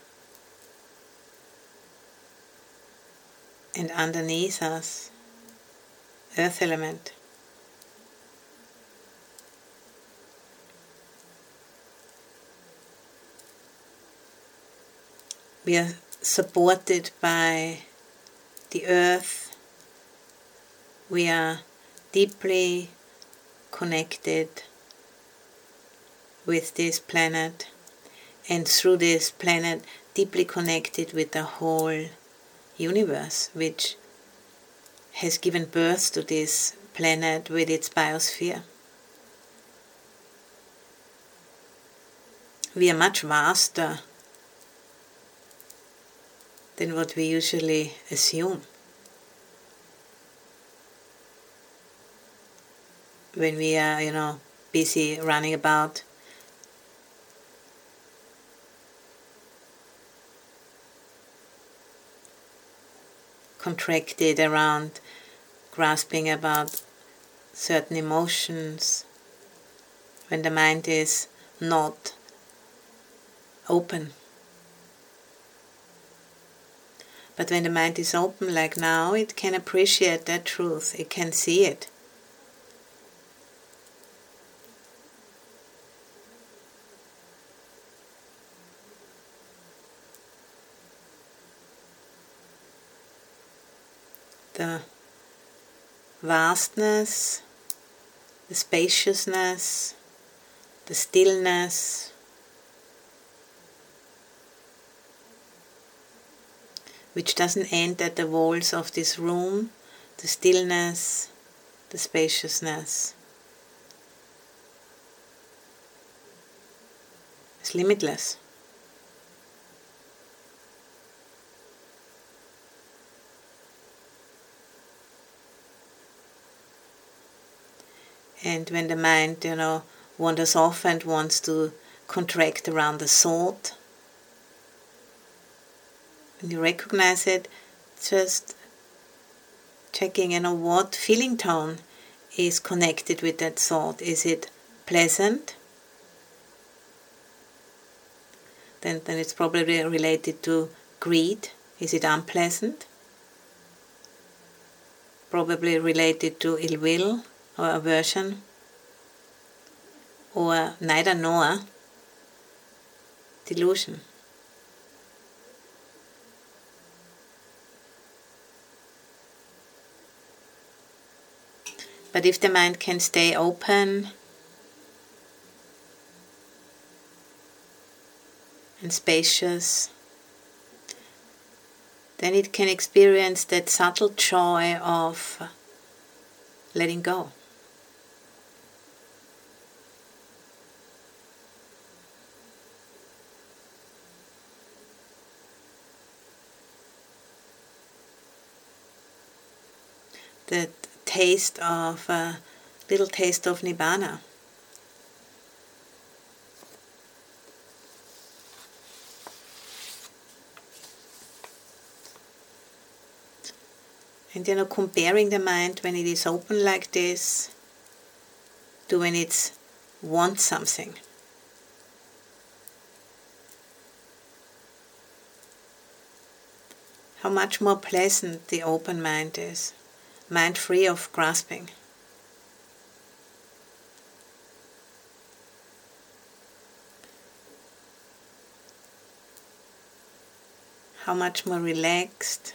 [3.75, 5.11] and underneath us,
[6.37, 7.13] earth element.
[15.65, 17.83] We are supported by
[18.71, 19.57] the earth.
[21.09, 21.61] We are
[22.11, 22.91] deeply
[23.71, 24.49] connected
[26.45, 27.69] with this planet
[28.49, 29.83] and through this planet
[30.15, 32.07] deeply connected with the whole
[32.77, 33.97] universe which
[35.15, 38.63] has given birth to this planet with its biosphere.
[42.75, 44.01] We are much vaster
[46.77, 48.63] than what we usually assume.
[53.35, 54.41] When we are, you know,
[54.73, 56.03] busy running about
[63.63, 64.99] contracted around
[65.71, 66.83] grasping about
[67.53, 69.05] certain emotions
[70.27, 71.29] when the mind is
[71.61, 72.13] not
[73.69, 74.11] open.
[77.37, 81.31] But when the mind is open, like now, it can appreciate that truth, it can
[81.31, 81.89] see it.
[94.55, 94.83] the
[96.33, 97.43] vastness,
[98.49, 99.95] the spaciousness,
[100.87, 102.11] the stillness,
[107.13, 109.71] which doesn't end at the walls of this room,
[110.23, 111.29] the stillness,
[111.91, 113.15] the spaciousness.
[117.61, 118.39] It's limitless.
[128.45, 129.83] And when the mind, you know,
[130.19, 131.73] wanders off and wants to
[132.09, 133.75] contract around the thought,
[136.41, 137.47] when you recognize it,
[138.03, 138.57] just
[139.93, 141.79] checking, you know, what feeling tone
[142.37, 144.03] is connected with that thought.
[144.03, 144.51] Is it
[144.87, 145.55] pleasant?
[148.81, 151.51] Then, then it's probably related to greed.
[151.79, 152.87] Is it unpleasant?
[155.31, 157.23] Probably related to ill will
[157.59, 158.43] or aversion
[160.35, 161.61] or neither nor
[163.45, 164.01] delusion.
[172.13, 174.09] But if the mind can stay open
[178.83, 179.91] and spacious,
[182.19, 185.43] then it can experience that subtle joy of
[186.75, 187.31] letting go.
[200.53, 200.69] The
[201.07, 202.33] taste of a uh,
[202.91, 204.19] little taste of nibbana.
[214.35, 217.51] And you know, comparing the mind when it is open like this
[218.89, 219.53] to when it
[220.03, 220.93] wants something.
[227.21, 229.73] How much more pleasant the open mind is
[230.33, 231.69] mind free of grasping.
[241.05, 242.55] How much more relaxed.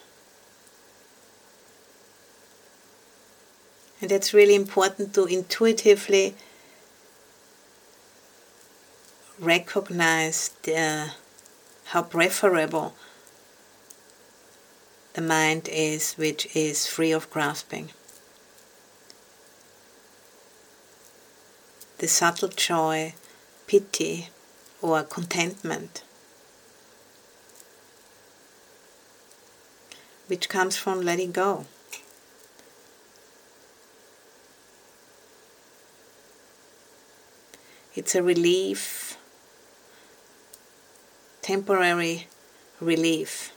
[4.02, 6.36] And it's really important to intuitively
[9.40, 11.12] recognize the,
[11.86, 12.96] how preferable
[15.18, 17.90] the mind is, which is free of grasping.
[21.98, 23.16] The subtle joy,
[23.66, 24.30] piti,
[24.80, 26.04] or contentment,
[30.28, 31.66] which comes from letting go.
[37.96, 39.18] It's a relief,
[41.42, 42.28] temporary
[42.80, 43.52] relief.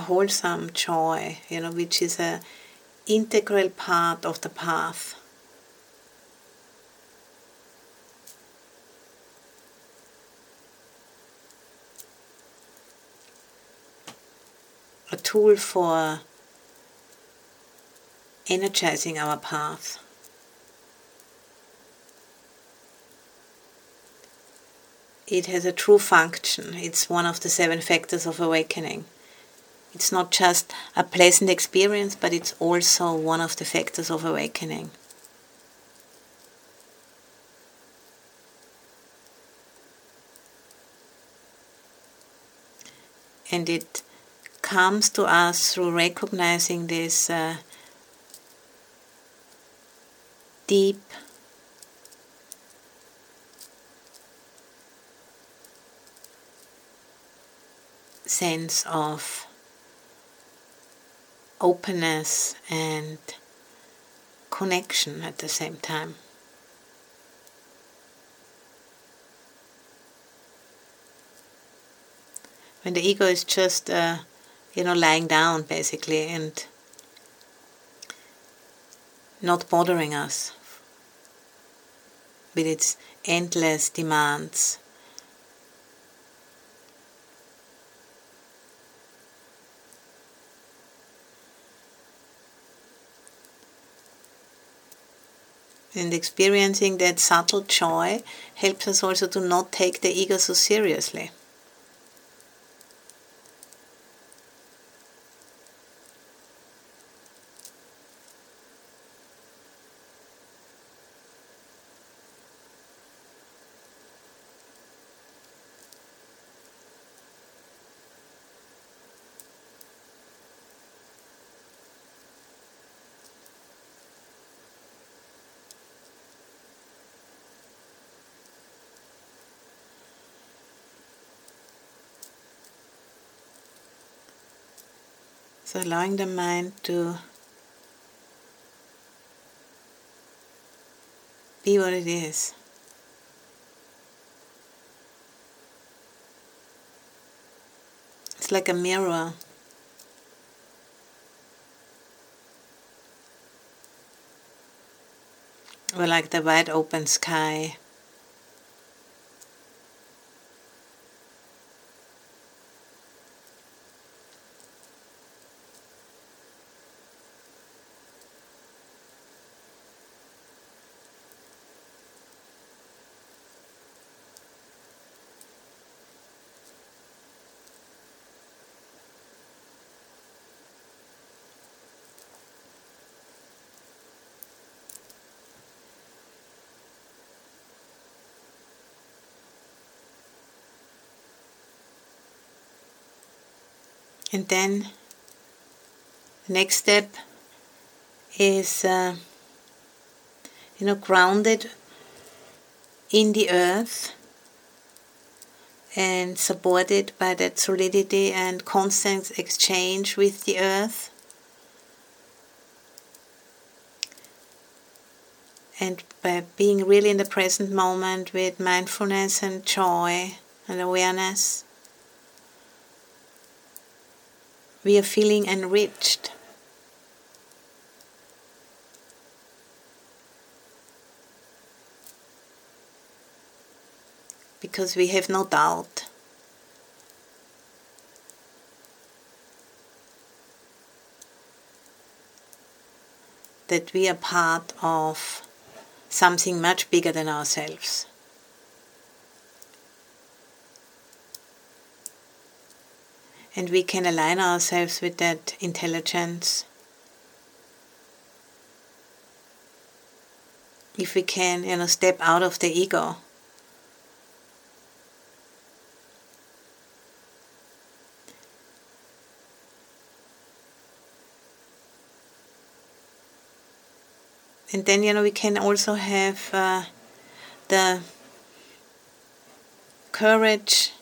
[0.00, 2.40] Wholesome joy, you know, which is an
[3.06, 5.14] integral part of the path.
[15.12, 16.20] A tool for
[18.48, 19.98] energizing our path.
[25.26, 26.74] It has a true function.
[26.74, 29.04] It's one of the seven factors of awakening.
[29.92, 34.90] It's not just a pleasant experience, but it's also one of the factors of awakening.
[43.52, 44.02] And it
[44.62, 47.56] comes to us through recognizing this uh,
[50.68, 51.00] deep
[58.24, 59.48] sense of
[61.60, 63.18] openness and
[64.50, 66.14] connection at the same time.
[72.82, 74.18] When the ego is just, uh,
[74.74, 76.66] you know, lying down basically and
[79.42, 80.52] not bothering us
[82.54, 84.78] with its endless demands
[95.94, 98.22] And experiencing that subtle joy
[98.54, 101.30] helps us also to not take the ego so seriously.
[135.80, 137.16] Allowing the mind to
[141.64, 142.54] be what it is.
[148.36, 149.32] It's like a mirror.
[155.96, 157.76] Or like the wide open sky.
[194.32, 194.86] And then
[196.46, 197.14] the next step
[198.38, 199.16] is, uh,
[200.78, 201.70] you know, grounded
[203.10, 204.12] in the earth
[205.96, 211.10] and supported by that solidity and constant exchange with the earth.
[215.80, 220.36] And by being really in the present moment with mindfulness and joy
[220.68, 221.64] and awareness.
[224.84, 226.32] We are feeling enriched.
[234.60, 236.06] Because we have no doubt.
[243.70, 245.42] that we are part of
[246.08, 248.09] something much bigger than ourselves.
[253.60, 256.64] And we can align ourselves with that intelligence.
[260.96, 263.16] If we can, you know, step out of the ego
[274.72, 276.84] and then you know we can also have uh,
[277.68, 278.00] the
[280.12, 280.92] courage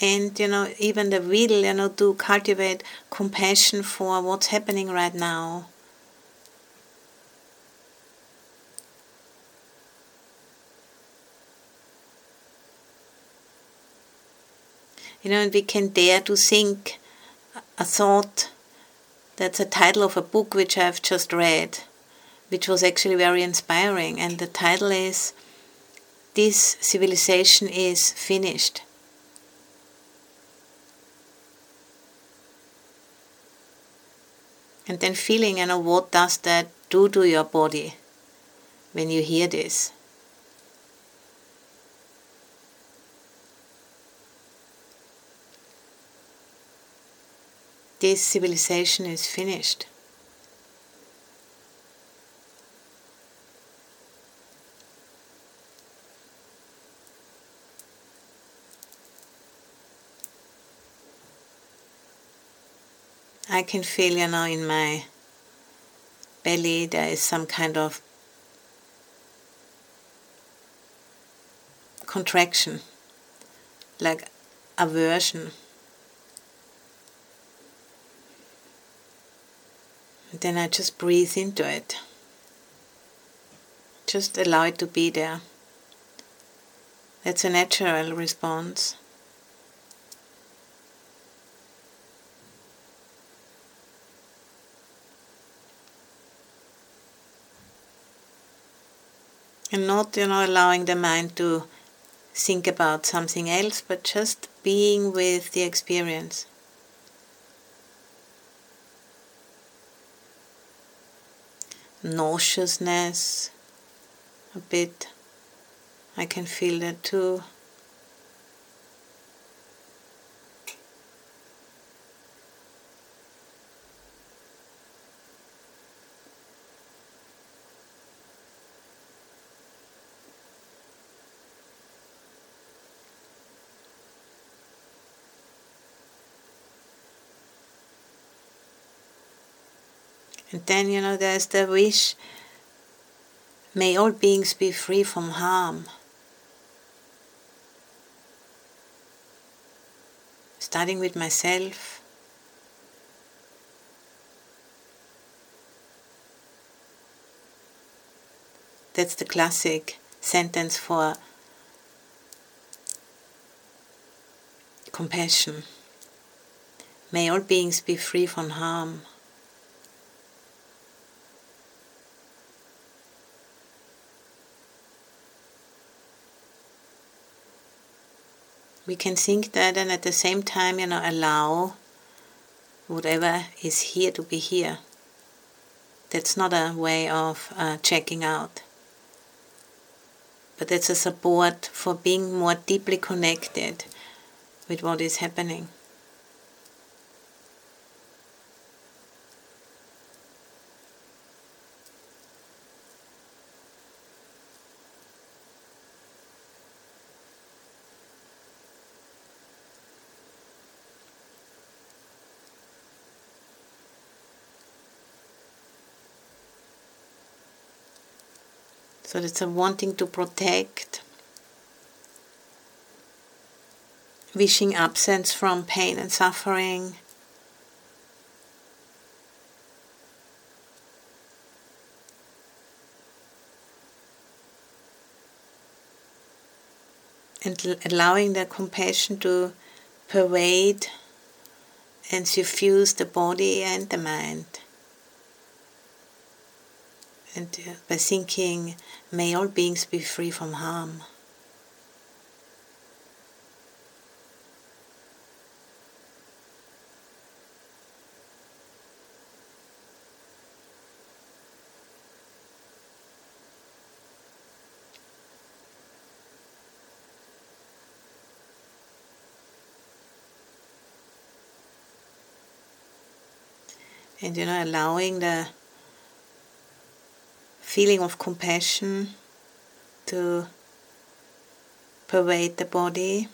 [0.00, 5.14] and you know even the will you know to cultivate compassion for what's happening right
[5.14, 5.66] now
[15.22, 16.98] you know and we can dare to think
[17.78, 18.50] a thought
[19.36, 21.78] that's a title of a book which i've just read
[22.48, 24.20] which was actually very inspiring.
[24.20, 25.32] And the title is
[26.34, 28.82] This Civilization is Finished.
[34.88, 37.94] And then feeling, you know, what does that do to your body
[38.94, 39.92] when you hear this?
[48.00, 49.84] This civilization is finished.
[63.58, 65.02] I can feel, you know, in my
[66.44, 68.00] belly there is some kind of
[72.06, 72.78] contraction,
[73.98, 74.28] like
[74.78, 75.50] aversion.
[80.32, 81.96] Then I just breathe into it.
[84.06, 85.40] Just allow it to be there.
[87.24, 88.94] That's a natural response.
[99.78, 101.48] And not you know allowing the mind to
[102.34, 106.46] think about something else but just being with the experience.
[112.02, 113.50] Nauseousness
[114.54, 115.08] a bit.
[116.16, 117.42] I can feel that too
[140.50, 142.14] And then, you know, there's the wish
[143.74, 145.84] may all beings be free from harm.
[150.58, 152.02] Starting with myself.
[158.94, 161.14] That's the classic sentence for
[164.90, 165.62] compassion.
[167.12, 169.02] May all beings be free from harm.
[178.88, 181.74] We can think that and at the same time, you know, allow
[182.86, 184.78] whatever is here to be here.
[186.08, 188.62] That's not a way of uh, checking out.
[190.58, 193.84] But it's a support for being more deeply connected
[194.70, 195.68] with what is happening.
[219.08, 221.00] So it's a wanting to protect,
[224.34, 226.96] wishing absence from pain and suffering.
[237.42, 239.54] And allowing the compassion to
[240.08, 240.88] pervade
[242.12, 244.60] and suffuse the body and the mind
[247.34, 248.74] into uh, by thinking,
[249.12, 251.02] may all beings be free from harm.
[274.20, 275.46] and you know allowing the
[277.68, 279.10] feeling of compassion
[280.06, 280.46] to
[282.06, 283.28] pervade the body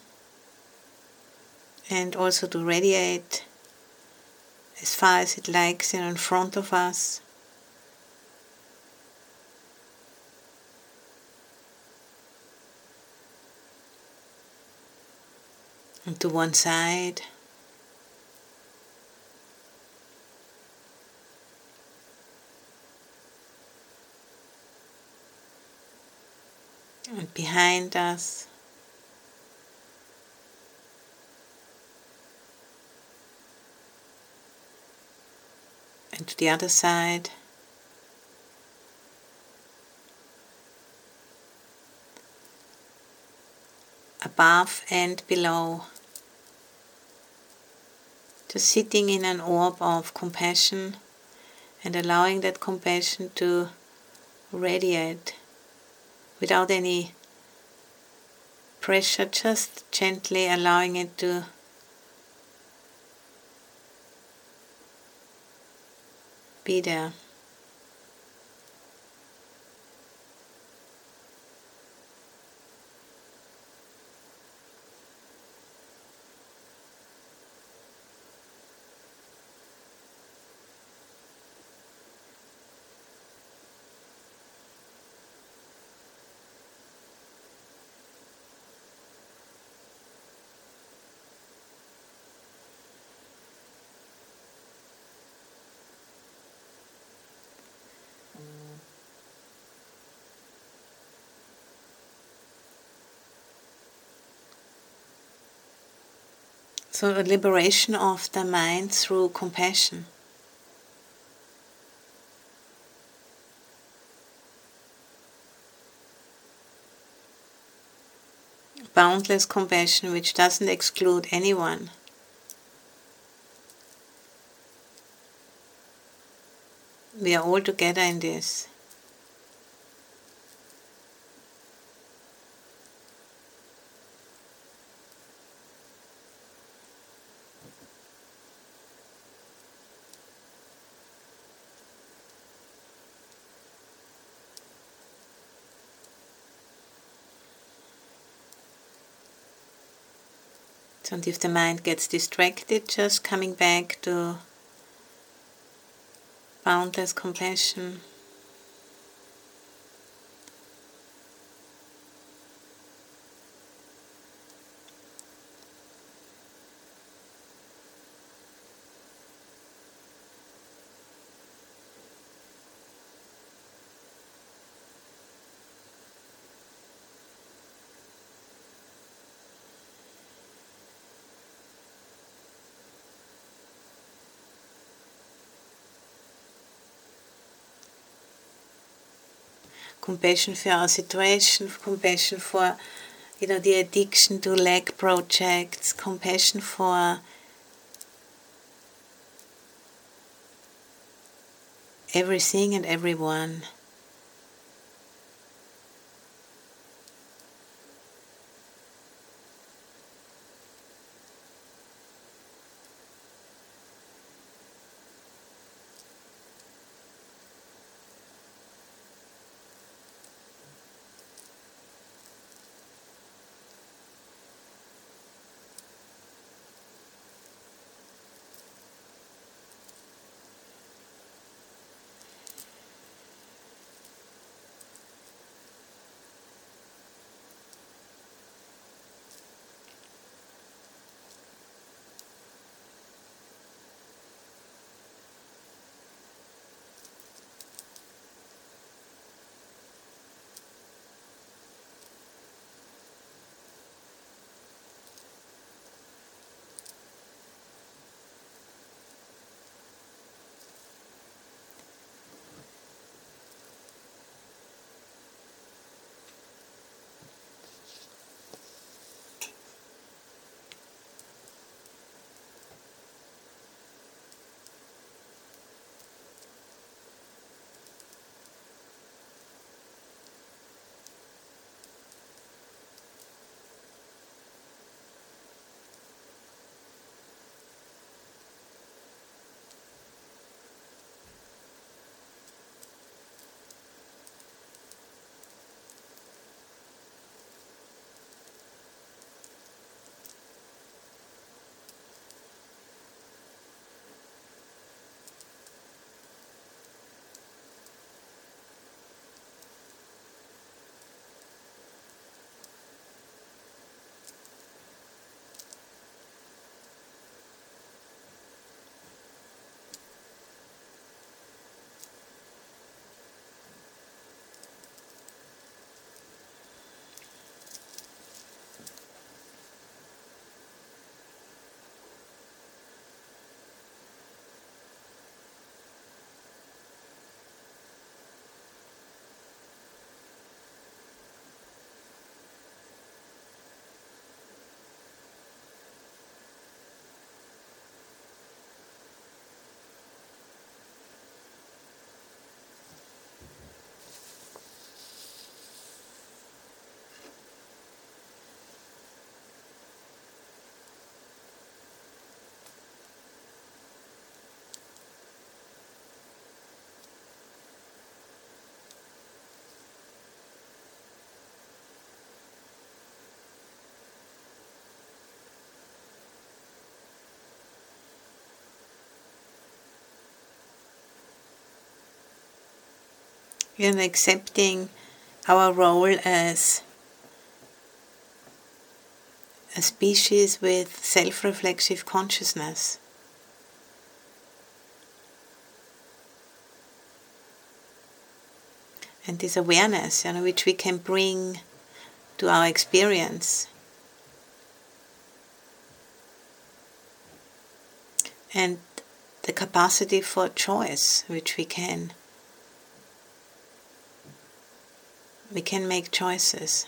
[1.88, 3.44] and also to radiate
[4.82, 7.20] as far as it likes know, in front of us.
[16.04, 17.22] And to one side.
[27.16, 28.48] and behind us.
[36.12, 37.30] And to the other side.
[44.24, 45.84] Above and below.
[48.48, 50.96] Just sitting in an orb of compassion
[51.84, 53.68] and allowing that compassion to
[54.50, 55.36] radiate
[56.40, 57.12] without any
[58.84, 61.46] pressure, just gently allowing it to
[66.64, 67.14] be there.
[106.94, 110.06] So, liberation of the mind through compassion.
[118.94, 121.90] Boundless compassion which doesn't exclude anyone.
[127.20, 128.68] We are all together in this.
[151.14, 154.38] And if the mind gets distracted, just coming back to
[156.64, 158.00] boundless compassion.
[190.04, 192.76] Compassion for our situation, compassion for
[193.40, 197.20] you know the addiction to lack projects, compassion for
[202.12, 203.62] everything and everyone.
[383.78, 384.88] And accepting
[385.48, 386.82] our role as
[389.76, 392.98] a species with self reflexive consciousness.
[399.26, 401.60] And this awareness, you know, which we can bring
[402.38, 403.68] to our experience.
[408.52, 408.78] And
[409.42, 412.12] the capacity for choice, which we can
[415.54, 416.86] we can make choices.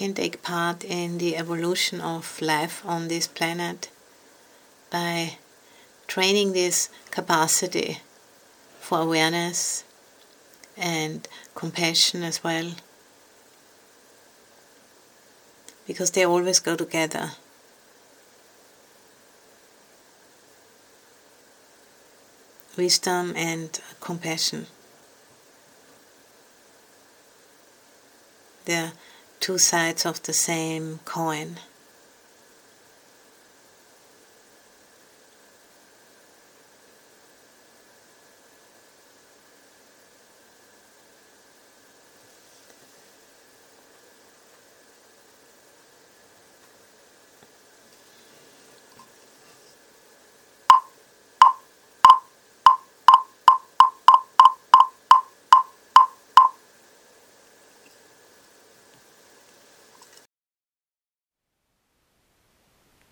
[0.00, 3.90] Can take part in the evolution of life on this planet
[4.90, 5.36] by
[6.06, 7.98] training this capacity
[8.80, 9.84] for awareness
[10.74, 12.70] and compassion as well.
[15.86, 17.32] Because they always go together.
[22.74, 24.66] Wisdom and compassion.
[28.64, 28.92] They're
[29.40, 31.56] two sides of the same coin.